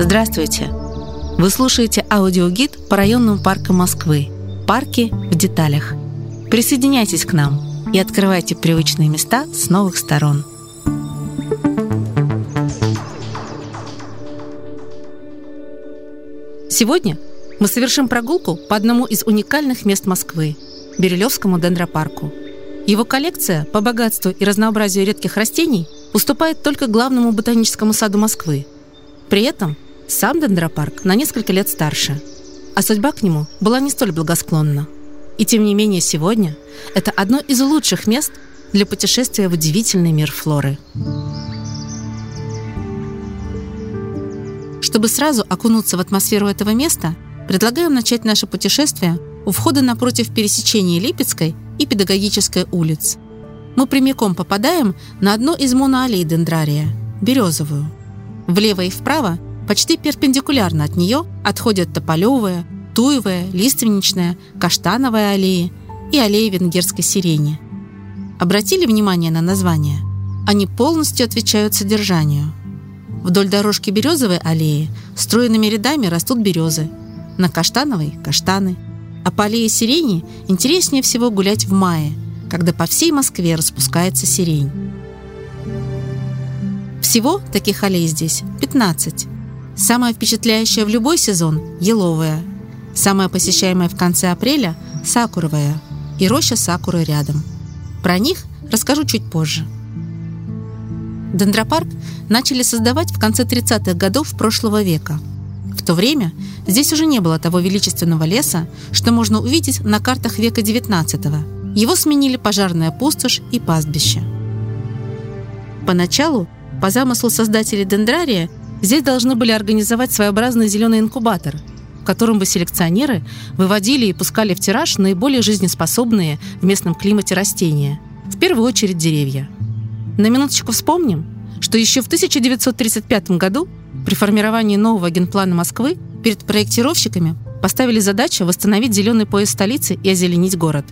Здравствуйте! 0.00 0.68
Вы 1.38 1.50
слушаете 1.50 2.04
аудиогид 2.10 2.88
по 2.88 2.96
районным 2.96 3.42
паркам 3.42 3.76
Москвы 3.76 4.28
«Парки 4.66 5.10
в 5.12 5.34
деталях». 5.34 5.94
Присоединяйтесь 6.50 7.24
к 7.24 7.32
нам 7.32 7.60
и 7.92 7.98
открывайте 7.98 8.56
привычные 8.56 9.08
места 9.08 9.46
с 9.52 9.68
новых 9.68 9.96
сторон. 9.98 10.44
Сегодня 16.70 17.18
мы 17.60 17.68
совершим 17.68 18.08
прогулку 18.08 18.56
по 18.56 18.76
одному 18.76 19.04
из 19.04 19.24
уникальных 19.24 19.84
мест 19.84 20.06
Москвы– 20.06 20.56
Бирюлевскому 20.98 21.58
дендропарку. 21.58 22.32
Его 22.86 23.04
коллекция 23.04 23.66
по 23.66 23.80
богатству 23.80 24.30
и 24.30 24.44
разнообразию 24.44 25.04
редких 25.06 25.36
растений 25.36 25.86
уступает 26.12 26.62
только 26.62 26.86
главному 26.86 27.32
ботаническому 27.32 27.92
саду 27.92 28.18
Москвы. 28.18 28.66
При 29.28 29.42
этом 29.42 29.76
сам 30.06 30.40
дендропарк 30.40 31.04
на 31.04 31.14
несколько 31.14 31.52
лет 31.52 31.68
старше, 31.68 32.20
а 32.74 32.82
судьба 32.82 33.12
к 33.12 33.22
нему 33.22 33.46
была 33.60 33.80
не 33.80 33.90
столь 33.90 34.12
благосклонна. 34.12 34.88
И 35.36 35.44
тем 35.44 35.64
не 35.64 35.74
менее 35.74 36.00
сегодня 36.00 36.56
это 36.94 37.10
одно 37.10 37.38
из 37.38 37.60
лучших 37.60 38.06
мест 38.06 38.32
для 38.72 38.86
путешествия 38.86 39.48
в 39.48 39.52
удивительный 39.52 40.12
мир 40.12 40.30
флоры. 40.30 40.78
Чтобы 44.80 45.08
сразу 45.08 45.44
окунуться 45.48 45.96
в 45.96 46.00
атмосферу 46.00 46.48
этого 46.48 46.70
места, 46.70 47.14
предлагаем 47.46 47.94
начать 47.94 48.24
наше 48.24 48.46
путешествие 48.46 49.18
у 49.46 49.50
входа 49.50 49.82
напротив 49.82 50.34
пересечения 50.34 51.00
Липецкой 51.00 51.54
и 51.78 51.86
Педагогической 51.86 52.66
улиц. 52.72 53.18
Мы 53.78 53.86
прямиком 53.86 54.34
попадаем 54.34 54.96
на 55.20 55.34
одно 55.34 55.54
из 55.54 55.72
моноаллей 55.72 56.24
дендрария– 56.24 56.88
березовую. 57.22 57.88
Влево 58.48 58.80
и 58.80 58.90
вправо, 58.90 59.38
почти 59.68 59.96
перпендикулярно 59.96 60.82
от 60.82 60.96
нее, 60.96 61.24
отходят 61.44 61.92
тополевая, 61.92 62.66
туевая, 62.96 63.48
лиственничная, 63.52 64.36
каштановая 64.60 65.34
аллеи 65.34 65.72
и 66.10 66.18
аллея 66.18 66.50
венгерской 66.50 67.04
сирени. 67.04 67.60
Обратили 68.40 68.84
внимание 68.84 69.30
на 69.30 69.42
названия? 69.42 70.00
Они 70.44 70.66
полностью 70.66 71.24
отвечают 71.24 71.74
содержанию. 71.74 72.52
Вдоль 73.22 73.48
дорожки 73.48 73.90
березовой 73.90 74.38
аллеи 74.38 74.90
стройными 75.14 75.68
рядами 75.68 76.08
растут 76.08 76.40
березы, 76.40 76.90
на 77.38 77.48
каштановой– 77.48 78.18
каштаны. 78.24 78.76
А 79.24 79.30
по 79.30 79.44
аллее 79.44 79.68
сирени 79.68 80.24
интереснее 80.48 81.00
всего 81.00 81.30
гулять 81.30 81.66
в 81.66 81.72
мае, 81.72 82.12
когда 82.48 82.72
по 82.72 82.86
всей 82.86 83.12
Москве 83.12 83.54
распускается 83.54 84.26
сирень. 84.26 84.70
Всего 87.02 87.40
таких 87.52 87.84
аллей 87.84 88.06
здесь 88.06 88.42
15. 88.60 89.26
Самая 89.76 90.12
впечатляющая 90.12 90.84
в 90.84 90.88
любой 90.88 91.18
сезон– 91.18 91.62
еловая. 91.80 92.42
Самая 92.94 93.28
посещаемая 93.28 93.88
в 93.88 93.96
конце 93.96 94.30
апреля– 94.30 94.76
сакуровая. 95.04 95.80
И 96.18 96.26
роща 96.26 96.56
сакуры 96.56 97.04
рядом. 97.04 97.42
Про 98.02 98.18
них 98.18 98.44
расскажу 98.70 99.04
чуть 99.04 99.30
позже. 99.30 99.64
Дендропарк 101.32 101.86
начали 102.28 102.62
создавать 102.62 103.12
в 103.12 103.18
конце 103.18 103.44
30-х 103.44 103.94
годов 103.94 104.36
прошлого 104.36 104.82
века. 104.82 105.20
В 105.78 105.82
то 105.82 105.94
время 105.94 106.32
здесь 106.66 106.92
уже 106.92 107.06
не 107.06 107.20
было 107.20 107.38
того 107.38 107.60
величественного 107.60 108.24
леса, 108.24 108.68
что 108.92 109.12
можно 109.12 109.40
увидеть 109.40 109.80
на 109.80 110.00
картах 110.00 110.38
века 110.38 110.60
XIX. 110.60 111.57
Его 111.74 111.96
сменили 111.96 112.36
пожарная 112.36 112.90
пустошь 112.90 113.40
и 113.52 113.60
пастбище. 113.60 114.22
Поначалу, 115.86 116.48
по 116.80 116.90
замыслу 116.90 117.30
создателей 117.30 117.84
дендрария, 117.84 118.50
здесь 118.82 119.02
должны 119.02 119.34
были 119.34 119.52
организовать 119.52 120.12
своеобразный 120.12 120.68
зеленый 120.68 120.98
инкубатор, 120.98 121.56
в 122.02 122.04
котором 122.04 122.38
бы 122.38 122.46
селекционеры 122.46 123.22
выводили 123.54 124.06
и 124.06 124.12
пускали 124.12 124.54
в 124.54 124.60
тираж 124.60 124.98
наиболее 124.98 125.42
жизнеспособные 125.42 126.38
в 126.60 126.64
местном 126.64 126.94
климате 126.94 127.34
растения, 127.34 128.00
в 128.26 128.38
первую 128.38 128.66
очередь 128.66 128.98
деревья. 128.98 129.48
На 130.18 130.28
минуточку 130.28 130.72
вспомним, 130.72 131.26
что 131.60 131.78
еще 131.78 132.02
в 132.02 132.06
1935 132.06 133.32
году 133.32 133.68
при 134.04 134.14
формировании 134.14 134.76
нового 134.76 135.10
генплана 135.10 135.54
Москвы 135.54 135.96
перед 136.22 136.40
проектировщиками 136.40 137.36
поставили 137.62 138.00
задачу 138.00 138.44
восстановить 138.44 138.94
зеленый 138.94 139.26
пояс 139.26 139.50
столицы 139.50 139.94
и 139.94 140.10
озеленить 140.10 140.56
город. 140.56 140.84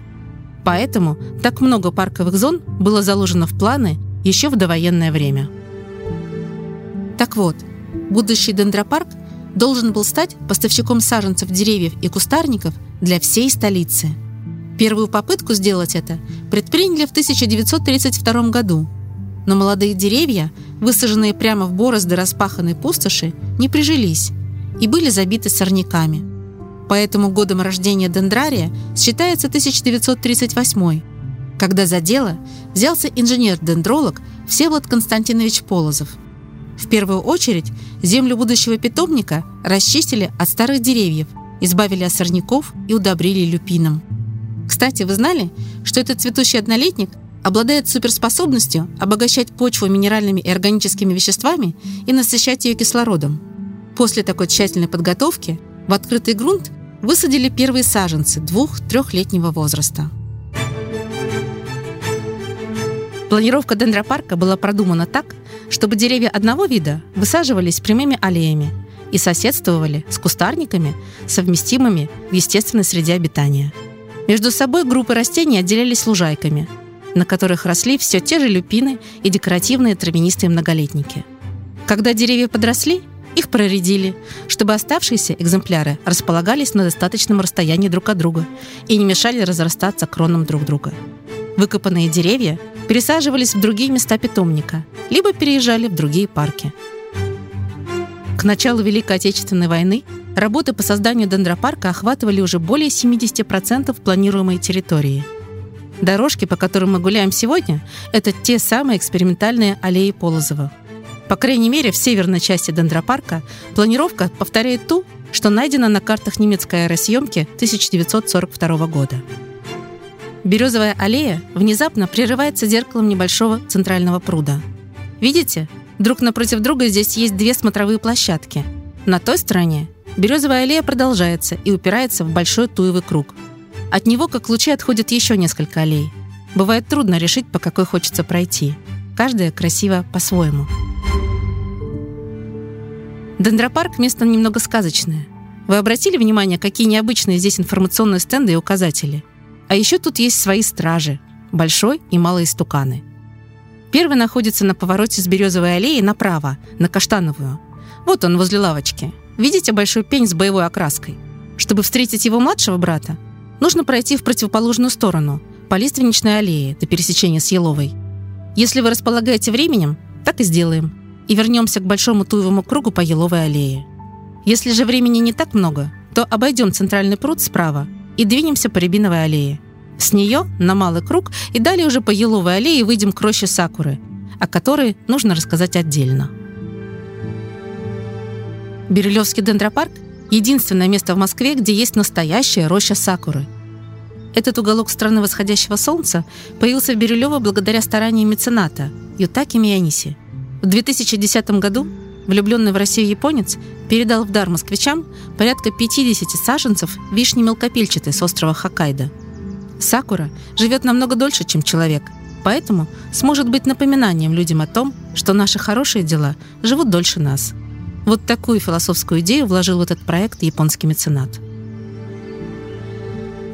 Поэтому 0.67 1.17
так 1.45 1.61
много 1.61 1.93
парковых 1.93 2.35
зон 2.35 2.61
было 2.81 3.01
заложено 3.01 3.47
в 3.47 3.57
планы 3.57 3.99
еще 4.25 4.49
в 4.49 4.57
довоенное 4.57 5.13
время. 5.13 5.49
Так 7.17 7.37
вот, 7.37 7.55
будущий 8.11 8.53
дендропарк 8.53 9.07
должен 9.55 9.93
был 9.93 10.03
стать 10.03 10.35
поставщиком 10.49 11.01
саженцев 11.01 11.51
деревьев 11.51 11.93
и 12.03 12.09
кустарников 12.09 12.75
для 13.01 13.21
всей 13.21 13.49
столицы. 13.49 14.09
Первую 14.77 15.07
попытку 15.07 15.55
сделать 15.55 15.95
это 15.95 16.19
предприняли 16.51 17.07
в 17.07 17.13
1932 17.13 18.49
году, 18.49 18.89
но 19.47 19.55
молодые 19.55 19.95
деревья, 19.95 20.51
высаженные 20.81 21.33
прямо 21.33 21.67
в 21.67 21.75
борозды 21.75 22.17
распаханной 22.17 22.75
пустоши, 22.75 23.33
не 23.61 23.69
прижились 23.69 24.33
и 24.81 24.89
были 24.89 25.11
забиты 25.11 25.49
сорняками. 25.49 26.36
Поэтому 26.89 27.31
годом 27.31 27.61
рождения 27.61 28.09
дендрария 28.09 28.71
считается 28.97 29.49
1938 29.49 31.03
когда 31.59 31.87
за 31.87 32.01
дело 32.01 32.39
взялся 32.75 33.09
инженер-дендролог 33.09 34.21
Всеволод 34.47 34.87
Константинович 34.87 35.63
Полозов. 35.63 36.17
В 36.79 36.89
первую 36.89 37.21
очередь 37.21 37.73
землю 38.03 38.37
будущего 38.37 38.77
питомника 38.77 39.45
расчистили 39.65 40.33
от 40.39 40.49
старых 40.49 40.81
деревьев, 40.81 41.27
избавили 41.61 42.05
от 42.05 42.13
сорняков 42.13 42.75
и 42.89 42.95
удобрили 42.95 43.51
люпином. 43.51 44.03
Кстати, 44.69 45.05
вы 45.05 45.15
знали, 45.15 45.51
что 45.85 46.01
этот 46.01 46.21
цветущий 46.21 46.59
однолетник 46.59 47.11
обладает 47.43 47.89
суперспособностью 47.89 48.89
обогащать 49.01 49.53
почву 49.53 49.87
минеральными 49.87 50.41
и 50.41 50.51
органическими 50.51 51.15
веществами 51.15 51.77
и 52.07 52.13
насыщать 52.13 52.65
ее 52.65 52.75
кислородом. 52.75 53.41
После 53.97 54.23
такой 54.23 54.49
тщательной 54.49 54.89
подготовки 54.89 55.59
в 55.87 55.93
открытый 55.95 56.35
грунт 56.35 56.73
высадили 57.03 57.49
первые 57.49 57.83
саженцы 57.83 58.41
двух-трехлетнего 58.41 59.51
возраста. 59.51 60.11
Планировка 63.29 63.75
дендропарка 63.75 64.37
была 64.37 64.57
продумана 64.57 65.07
так, 65.07 65.35
чтобы 65.69 65.97
деревья 65.97 66.29
одного 66.29 66.67
вида 66.67 67.03
высаживались 67.15 67.81
прямыми 67.81 68.19
аллеями 68.21 68.71
и 69.13 69.19
соседствовали 69.19 70.05
с 70.09 70.19
кустарниками, 70.19 70.95
совместимыми 71.27 72.09
в 72.31 72.35
естественной 72.35 72.85
среде 72.85 73.15
обитания. 73.15 73.73
Между 74.29 74.51
собой 74.51 74.85
группы 74.85 75.15
растений 75.15 75.59
отделялись 75.59 76.07
лужайками– 76.07 76.69
на 77.17 77.25
которых 77.25 77.65
росли 77.65 77.99
все 77.99 78.21
те 78.21 78.39
же 78.39 78.47
люпины 78.47 78.99
и 79.23 79.31
декоративные 79.31 79.97
травянистые 79.97 80.51
многолетники. 80.51 81.25
Когда 81.87 82.13
деревья 82.13 82.47
подросли, 82.47 83.03
их 83.37 83.49
проредили, 83.49 84.17
чтобы 84.49 84.75
оставшиеся 84.75 85.35
экземпляры 85.35 85.99
располагались 86.05 86.75
на 86.75 86.83
достаточном 86.83 87.41
расстоянии 87.41 87.89
друг 87.89 88.09
от 88.09 88.19
друга 88.19 88.45
и 88.89 88.97
не 88.97 89.05
мешали 89.05 89.41
разрастаться 89.43 90.07
кронам 90.07 90.45
друг 90.45 90.65
друга. 90.65 90.93
Выкопанные 91.57 92.09
деревья 92.09 92.59
пересаживались 92.89 93.55
в 93.55 93.61
другие 93.61 93.91
места 93.91 94.19
питомника, 94.19 94.85
либо 95.11 95.33
переезжали 95.33 95.87
в 95.87 95.95
другие 95.95 96.27
парки. 96.27 96.73
К 98.37 98.45
началу 98.45 98.83
Великой 98.83 99.17
Отечественной 99.17 99.69
войны 99.69 100.03
работы 100.35 100.73
по 100.73 100.83
созданию 100.83 101.29
дендропарка 101.29 101.91
охватывали 101.91 102.41
уже 102.41 102.59
более 102.59 102.89
70% 102.89 103.95
планируемой 104.03 104.59
территории– 104.59 105.25
Дорожки, 106.01 106.45
по 106.45 106.57
которым 106.57 106.93
мы 106.93 106.99
гуляем 106.99 107.33
сегодня, 107.33 107.81
это 108.13 108.33
те 108.33 108.59
самые 108.59 108.99
экспериментальные 108.99 109.79
аллеи 109.81 110.11
Полозова. 110.11 110.71
По 111.29 111.37
крайней 111.37 111.69
мере, 111.69 111.91
в 111.91 111.97
северной 111.97 112.41
части 112.41 112.71
дендропарка 112.71 113.43
планировка 113.75 114.31
повторяет 114.39 114.87
ту, 114.87 115.05
что 115.33 115.51
найдена 115.51 115.89
на 115.89 116.01
картах 116.01 116.39
немецкой 116.39 116.85
аэросъемки 116.85 117.49
1942 117.57 118.87
года. 118.87 119.17
Березовая 120.45 120.95
аллея 120.99 121.43
внезапно 121.55 122.07
прерывается 122.07 122.67
зеркалом 122.67 123.09
небольшого 123.09 123.61
центрального 123.69 124.21
пруда. 124.21 124.61
Видите? 125.21 125.69
Друг 125.99 126.21
напротив 126.21 126.61
друга 126.61 126.89
здесь 126.89 127.17
есть 127.17 127.37
две 127.37 127.55
смотровые 127.55 127.99
площадки. 127.99 128.65
На 129.07 129.19
той 129.19 129.39
стороне 129.39 129.89
березовая 130.17 130.63
аллея 130.63 130.83
продолжается 130.83 131.59
и 131.65 131.73
упирается 131.73 132.25
в 132.25 132.31
большой 132.31 132.69
туевый 132.69 133.03
круг– 133.03 133.35
от 133.91 134.07
него, 134.07 134.29
как 134.29 134.49
лучи, 134.49 134.71
отходят 134.71 135.11
еще 135.11 135.37
несколько 135.37 135.81
аллей. 135.81 136.11
Бывает 136.55 136.87
трудно 136.89 137.19
решить, 137.19 137.47
по 137.47 137.59
какой 137.59 137.85
хочется 137.85 138.25
пройти. 138.25 138.75
Каждая 139.17 139.51
красиво 139.51 140.05
по-своему. 140.13 140.67
Дендропарк– 143.39 143.99
место 143.99 144.25
немного 144.25 144.61
сказочное. 144.61 145.27
Вы 145.69 145.77
обратили 145.77 146.17
внимание, 146.17 146.59
какие 146.59 146.87
необычные 146.87 147.39
здесь 147.39 147.61
информационные 147.61 148.21
стенды 148.21 148.53
и 148.53 148.57
указатели? 148.57 149.23
А 149.69 149.75
еще 149.75 149.99
тут 149.99 150.19
есть 150.19 150.41
свои 150.41 150.63
стражи– 150.63 151.21
большой 151.53 152.01
и 152.11 152.19
малые 152.19 152.47
стуканы. 152.47 153.05
Первый 153.93 154.17
находится 154.17 154.65
на 154.65 154.75
повороте 154.75 155.21
с 155.21 155.27
Березовой 155.27 155.77
аллеи 155.77 156.01
направо, 156.01 156.57
на 156.79 156.89
Каштановую. 156.89 157.61
Вот 158.07 158.25
он 158.25 158.39
возле 158.39 158.59
лавочки. 158.59 159.13
Видите 159.37 159.73
большой 159.73 160.03
пень 160.03 160.27
с 160.27 160.33
боевой 160.33 160.65
окраской? 160.65 161.17
Чтобы 161.59 161.83
встретить 161.83 162.25
его 162.25 162.41
младшего 162.41 162.79
брата, 162.79 163.19
нужно 163.61 163.85
пройти 163.85 164.17
в 164.17 164.25
противоположную 164.25 164.91
сторону, 164.91 165.43
по 165.69 165.75
лиственничной 165.75 166.39
аллее 166.39 166.77
до 166.77 166.87
пересечения 166.87 167.41
с 167.41 167.53
Еловой. 167.53 167.93
Если 168.55 168.81
вы 168.81 168.91
располагаете 168.91 169.51
временем, 169.53 169.99
так 170.25 170.41
и 170.41 170.45
сделаем. 170.45 171.06
И 171.29 171.35
вернемся 171.35 171.81
к 171.81 171.85
большому 171.85 172.25
туевому 172.25 172.63
кругу 172.63 172.91
по 172.91 173.01
Еловой 173.01 173.47
аллее. 173.47 173.87
Если 174.45 174.73
же 174.73 174.85
времени 174.85 175.19
не 175.19 175.33
так 175.33 175.55
много, 175.55 175.93
то 176.15 176.25
обойдем 176.25 176.73
центральный 176.73 177.17
пруд 177.17 177.41
справа 177.41 177.89
и 178.17 178.25
двинемся 178.25 178.71
по 178.71 178.79
Рябиновой 178.79 179.25
аллее. 179.25 179.61
С 179.99 180.13
нее 180.13 180.47
на 180.59 180.75
Малый 180.75 181.05
круг 181.05 181.33
и 181.53 181.59
далее 181.59 181.87
уже 181.87 182.01
по 182.01 182.11
Еловой 182.11 182.57
аллее 182.57 182.85
выйдем 182.85 183.13
к 183.13 183.21
роще 183.21 183.47
Сакуры, 183.47 183.99
о 184.39 184.47
которой 184.47 184.97
нужно 185.09 185.35
рассказать 185.35 185.77
отдельно. 185.77 186.31
Бирюлевский 188.89 189.43
дендропарк– 189.43 189.91
единственное 190.31 190.87
место 190.87 191.15
в 191.15 191.19
Москве, 191.19 191.55
где 191.55 191.75
есть 191.75 191.97
настоящая 191.97 192.69
роща 192.69 192.95
Сакуры. 192.95 193.47
Этот 194.35 194.59
уголок 194.59 194.91
страны 194.91 195.21
восходящего 195.21 195.77
солнца 195.77 196.25
появился 196.61 196.93
в 196.93 196.97
Бирюлево 196.97 197.39
благодаря 197.39 197.81
стараниям 197.81 198.31
мецената 198.31 198.91
Ютаки 199.19 199.57
Мияниси. 199.57 200.17
В 200.67 200.69
2010 200.69 201.51
году 201.61 201.87
влюбленный 202.27 202.73
в 202.73 202.77
Россию 202.77 203.07
японец 203.09 203.57
передал 203.89 204.25
в 204.25 204.33
дар 204.33 204.51
москвичам 204.51 205.07
порядка 205.39 205.71
50 205.71 206.29
саженцев 206.29 206.99
вишни 207.13 207.43
мелкопильчатой 207.43 208.13
с 208.13 208.21
острова 208.21 208.53
Хоккайдо– 208.53 209.09
Сакура 209.79 210.31
живет 210.57 210.85
намного 210.85 211.17
дольше, 211.17 211.45
чем 211.45 211.63
человек, 211.63 212.03
поэтому 212.45 212.87
сможет 213.13 213.49
быть 213.49 213.67
напоминанием 213.67 214.33
людям 214.33 214.61
о 214.61 214.67
том, 214.67 214.95
что 215.15 215.33
наши 215.33 215.59
хорошие 215.59 216.03
дела 216.03 216.37
живут 216.63 216.91
дольше 216.91 217.21
нас. 217.21 217.53
Вот 218.05 218.25
такую 218.25 218.61
философскую 218.61 219.21
идею 219.21 219.47
вложил 219.47 219.79
в 219.79 219.83
этот 219.83 220.01
проект 220.01 220.43
японский 220.43 220.87
меценат. 220.87 221.29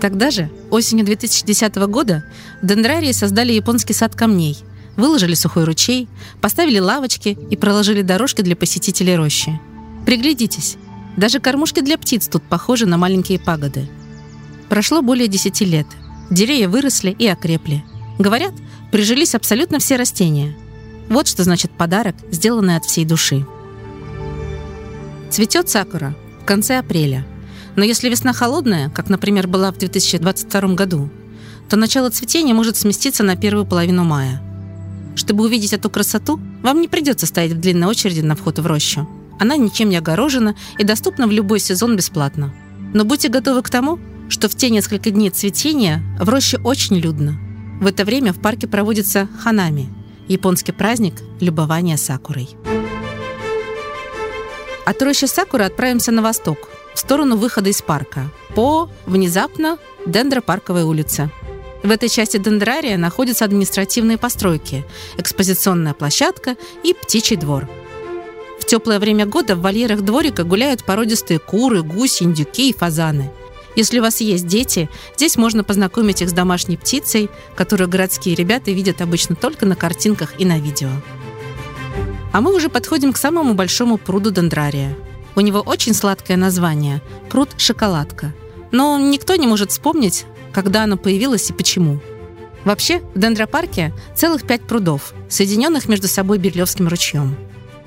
Тогда 0.00 0.30
же, 0.30 0.50
осенью 0.70 1.06
2010 1.06 1.74
года, 1.76 2.24
в 2.60 2.66
Дендрарии 2.66 3.12
создали 3.12 3.52
японский 3.52 3.92
сад 3.92 4.14
камней, 4.16 4.58
выложили 4.96 5.34
сухой 5.34 5.64
ручей, 5.64 6.08
поставили 6.40 6.78
лавочки 6.78 7.38
и 7.50 7.56
проложили 7.56 8.02
дорожки 8.02 8.42
для 8.42 8.56
посетителей 8.56 9.16
рощи. 9.16 9.60
Приглядитесь, 10.06 10.76
даже 11.16 11.40
кормушки 11.40 11.80
для 11.80 11.98
птиц 11.98 12.28
тут 12.28 12.42
похожи 12.42 12.86
на 12.86 12.98
маленькие 12.98 13.38
пагоды. 13.38 13.88
Прошло 14.68 15.02
более 15.02 15.28
10 15.28 15.60
лет– 15.62 15.86
Деревья 16.32 16.66
выросли 16.66 17.10
и 17.10 17.26
окрепли. 17.26 17.84
Говорят, 18.18 18.54
прижились 18.90 19.34
абсолютно 19.34 19.78
все 19.78 19.96
растения. 19.96 20.56
Вот 21.10 21.28
что 21.28 21.44
значит 21.44 21.72
подарок, 21.72 22.16
сделанный 22.30 22.76
от 22.76 22.86
всей 22.86 23.04
души. 23.04 23.46
Цветет 25.28 25.68
сакура 25.68 26.14
в 26.42 26.46
конце 26.46 26.78
апреля. 26.78 27.26
Но 27.76 27.84
если 27.84 28.08
весна 28.08 28.32
холодная, 28.32 28.88
как, 28.88 29.10
например, 29.10 29.46
была 29.46 29.70
в 29.72 29.76
2022 29.76 30.74
году, 30.74 31.10
то 31.68 31.76
начало 31.76 32.08
цветения 32.08 32.54
может 32.54 32.78
сместиться 32.78 33.22
на 33.22 33.36
первую 33.36 33.66
половину 33.66 34.04
мая. 34.04 34.42
Чтобы 35.14 35.44
увидеть 35.44 35.72
эту 35.72 35.90
красоту, 35.90 36.40
вам 36.62 36.80
не 36.80 36.88
придется 36.88 37.26
стоять 37.26 37.52
в 37.52 37.60
длинной 37.60 37.88
очереди 37.88 38.20
на 38.20 38.36
вход 38.36 38.58
в 38.58 38.66
рощу. 38.66 39.08
Она 39.38 39.56
ничем 39.56 39.88
не 39.88 39.96
огорожена 39.96 40.54
и 40.78 40.84
доступна 40.84 41.26
в 41.26 41.32
любой 41.32 41.60
сезон 41.60 41.96
бесплатно. 41.96 42.54
Но 42.94 43.04
будьте 43.04 43.28
готовы 43.28 43.62
к 43.62 43.70
тому, 43.70 43.98
что 44.28 44.48
в 44.48 44.54
те 44.54 44.70
несколько 44.70 45.10
дней 45.10 45.30
цветения 45.30 46.02
в 46.20 46.28
роще 46.28 46.58
очень 46.58 46.96
людно. 46.96 47.38
В 47.80 47.86
это 47.86 48.04
время 48.04 48.32
в 48.32 48.40
парке 48.40 48.66
проводится 48.66 49.28
ханами– 49.42 49.88
японский 50.28 50.72
праздник 50.72 51.14
любования 51.40 51.96
сакурой. 51.96 52.48
От 54.84 55.00
рощи 55.02 55.26
Сакуры 55.26 55.64
отправимся 55.64 56.10
на 56.10 56.22
восток, 56.22 56.68
в 56.94 56.98
сторону 56.98 57.36
выхода 57.36 57.70
из 57.70 57.80
парка, 57.82 58.30
по, 58.54 58.90
внезапно, 59.06 59.78
Дендропарковой 60.06 60.82
улице. 60.82 61.30
В 61.82 61.90
этой 61.90 62.08
части 62.08 62.36
дендрария 62.36 62.96
находятся 62.96 63.44
административные 63.44 64.18
постройки, 64.18 64.84
экспозиционная 65.16 65.94
площадка 65.94 66.56
и 66.84 66.94
птичий 66.94 67.36
двор. 67.36 67.68
В 68.60 68.64
теплое 68.64 68.98
время 68.98 69.26
года 69.26 69.56
в 69.56 69.60
вольерах 69.60 70.02
дворика 70.02 70.44
гуляют 70.44 70.84
породистые 70.84 71.38
куры, 71.38 71.82
гуси, 71.82 72.22
индюки 72.22 72.70
и 72.70 72.74
фазаны– 72.74 73.30
если 73.74 74.00
у 74.00 74.02
вас 74.02 74.20
есть 74.20 74.46
дети, 74.46 74.90
здесь 75.16 75.36
можно 75.36 75.64
познакомить 75.64 76.20
их 76.20 76.28
с 76.28 76.32
домашней 76.32 76.76
птицей, 76.76 77.30
которую 77.56 77.88
городские 77.88 78.34
ребята 78.34 78.70
видят 78.70 79.00
обычно 79.00 79.34
только 79.34 79.64
на 79.64 79.76
картинках 79.76 80.34
и 80.38 80.44
на 80.44 80.58
видео. 80.58 80.90
А 82.32 82.40
мы 82.40 82.54
уже 82.54 82.68
подходим 82.68 83.12
к 83.12 83.16
самому 83.16 83.54
большому 83.54 83.96
пруду 83.96 84.30
дендрария. 84.30 84.96
У 85.34 85.40
него 85.40 85.60
очень 85.60 85.94
сладкое 85.94 86.36
название– 86.36 87.00
пруд 87.30 87.50
«Шоколадка». 87.56 88.34
Но 88.70 88.98
никто 88.98 89.36
не 89.36 89.46
может 89.46 89.70
вспомнить, 89.70 90.24
когда 90.52 90.84
оно 90.84 90.96
появилось 90.96 91.50
и 91.50 91.52
почему. 91.52 92.00
Вообще, 92.64 93.00
в 93.14 93.18
дендропарке 93.18 93.92
целых 94.14 94.46
пять 94.46 94.62
прудов, 94.62 95.14
соединенных 95.28 95.88
между 95.88 96.06
собой 96.08 96.38
Берлевским 96.38 96.88
ручьем. 96.88 97.36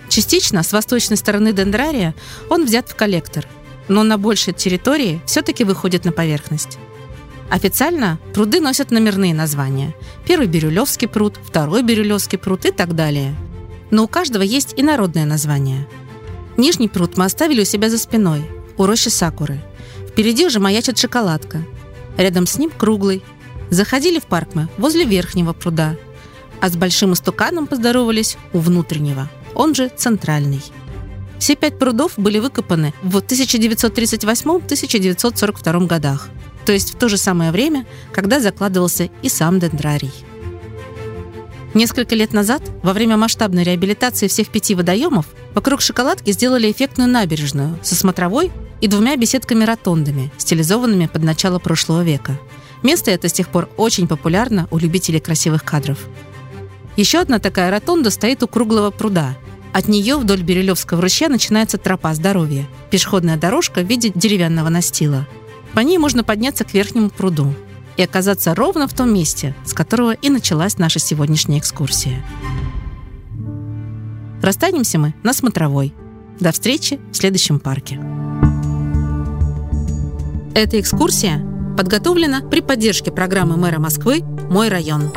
Частично 0.09 0.63
с 0.63 0.73
восточной 0.73 1.17
стороны 1.17 1.53
дендрария 1.53 2.13
он 2.50 2.65
взят 2.65 2.89
в 2.89 2.95
коллектор– 2.95 3.47
но 3.88 4.03
на 4.03 4.17
большей 4.17 4.53
территории 4.53 5.21
все-таки 5.25 5.63
выходит 5.63 6.06
на 6.06 6.12
поверхность. 6.12 6.77
Официально 7.50 8.19
пруды 8.33 8.59
носят 8.59 8.91
номерные 8.91 9.33
названия. 9.33 9.94
Первый 10.25 10.47
Бирюлевский 10.47 11.07
пруд, 11.07 11.39
второй 11.44 11.83
Бирюлевский 11.83 12.39
пруд 12.39 12.65
и 12.65 12.71
так 12.71 12.95
далее. 12.95 13.35
Но 13.91 14.03
у 14.03 14.07
каждого 14.07 14.41
есть 14.41 14.73
и 14.77 14.81
народное 14.81 15.25
название. 15.25 15.88
Нижний 16.57 16.88
пруд 16.88 17.18
мы 17.18 17.25
оставили 17.25 17.61
у 17.61 17.65
себя 17.65 17.89
за 17.89 18.00
спиной, 18.00 18.50
у 18.77 18.85
рощи 18.85 19.09
Сакуры. 19.09 19.61
Впереди 20.09 20.45
уже 20.45 20.59
маячит 20.59 20.97
шоколадка. 20.97 21.63
Рядом 22.17 22.47
с 22.47 22.57
ним 22.57 22.69
круглый. 22.69 23.23
Заходили 23.69 24.19
в 24.19 24.25
парк 24.25 24.50
мы 24.53 24.67
возле 24.77 25.06
верхнего 25.06 25.53
пруда. 25.53 25.95
А 26.62 26.69
с 26.69 26.75
большим 26.75 27.13
истуканом 27.13 27.67
поздоровались 27.67 28.38
у 28.53 28.59
внутреннего, 28.59 29.29
он 29.53 29.75
же 29.75 29.89
центральный. 29.89 30.62
Все 31.39 31.56
пять 31.56 31.77
прудов 31.77 32.13
были 32.17 32.39
выкопаны 32.39 32.94
в 33.03 33.17
1938-1942 33.17 35.85
годах, 35.85 36.29
то 36.65 36.71
есть 36.71 36.95
в 36.95 36.97
то 36.97 37.09
же 37.09 37.17
самое 37.17 37.51
время, 37.51 37.85
когда 38.13 38.39
закладывался 38.39 39.09
и 39.21 39.27
сам 39.29 39.59
дендрарий. 39.59 40.13
Несколько 41.73 42.15
лет 42.15 42.31
назад, 42.31 42.61
во 42.83 42.94
время 42.94 43.18
масштабной 43.18 43.63
реабилитации 43.63 44.29
всех 44.29 44.47
пяти 44.47 44.75
водоемов, 44.75 45.25
вокруг 45.53 45.81
шоколадки 45.81 46.31
сделали 46.31 46.71
эффектную 46.71 47.09
набережную 47.09 47.78
со 47.83 47.95
смотровой 47.95 48.49
и 48.85 48.87
двумя 48.87 49.18
беседками-ротондами, 49.18 50.31
стилизованными 50.37 51.07
под 51.07 51.23
начало 51.23 51.57
прошлого 51.57 52.04
века. 52.04 52.39
Место 52.83 53.09
это 53.09 53.27
с 53.30 53.33
тех 53.33 53.49
пор 53.49 53.68
очень 53.77 54.07
популярно 54.07 54.68
у 54.69 54.77
любителей 54.77 55.19
красивых 55.19 55.63
кадров. 55.63 55.97
Еще 56.95 57.18
одна 57.18 57.39
такая 57.39 57.71
ротонда 57.71 58.11
стоит 58.11 58.44
у 58.44 58.47
круглого 58.47 58.92
пруда, 58.92 59.35
от 59.73 59.87
нее 59.87 60.18
вдоль 60.18 60.42
Бирюлевского 60.42 61.01
ручья 61.01 61.30
начинается 61.30 61.80
тропа 61.80 62.13
здоровья, 62.13 62.65
пешеходная 62.92 63.37
дорожка 63.37 63.81
в 63.81 63.87
виде 63.87 64.11
деревянного 64.13 64.69
настила. 64.69 65.27
По 65.73 65.80
ней 65.80 65.97
можно 65.97 66.23
подняться 66.23 66.63
к 66.63 66.73
верхнему 66.73 67.09
пруду 67.09 67.54
и 67.97 68.04
оказаться 68.04 68.54
ровно 68.54 68.87
в 68.87 68.94
том 68.94 69.11
месте, 69.11 69.56
с 69.65 69.73
которого 69.73 70.13
и 70.13 70.30
началась 70.30 70.77
наша 70.77 70.99
сегодняшняя 70.99 71.57
экскурсия. 71.57 72.23
Расстанемся 74.44 74.99
мы 74.99 75.15
на 75.23 75.33
Смотровой. 75.33 75.94
До 76.39 76.51
встречи 76.51 76.99
в 77.11 77.18
следующем 77.18 77.59
парке. 77.59 77.99
Эта 80.56 80.80
экскурсия 80.80 81.45
подготовлена 81.78 82.40
при 82.40 82.62
поддержке 82.62 83.12
программы 83.12 83.57
мэра 83.57 83.78
Москвы 83.78 84.21
«Мой 84.21 84.69
район». 84.69 85.12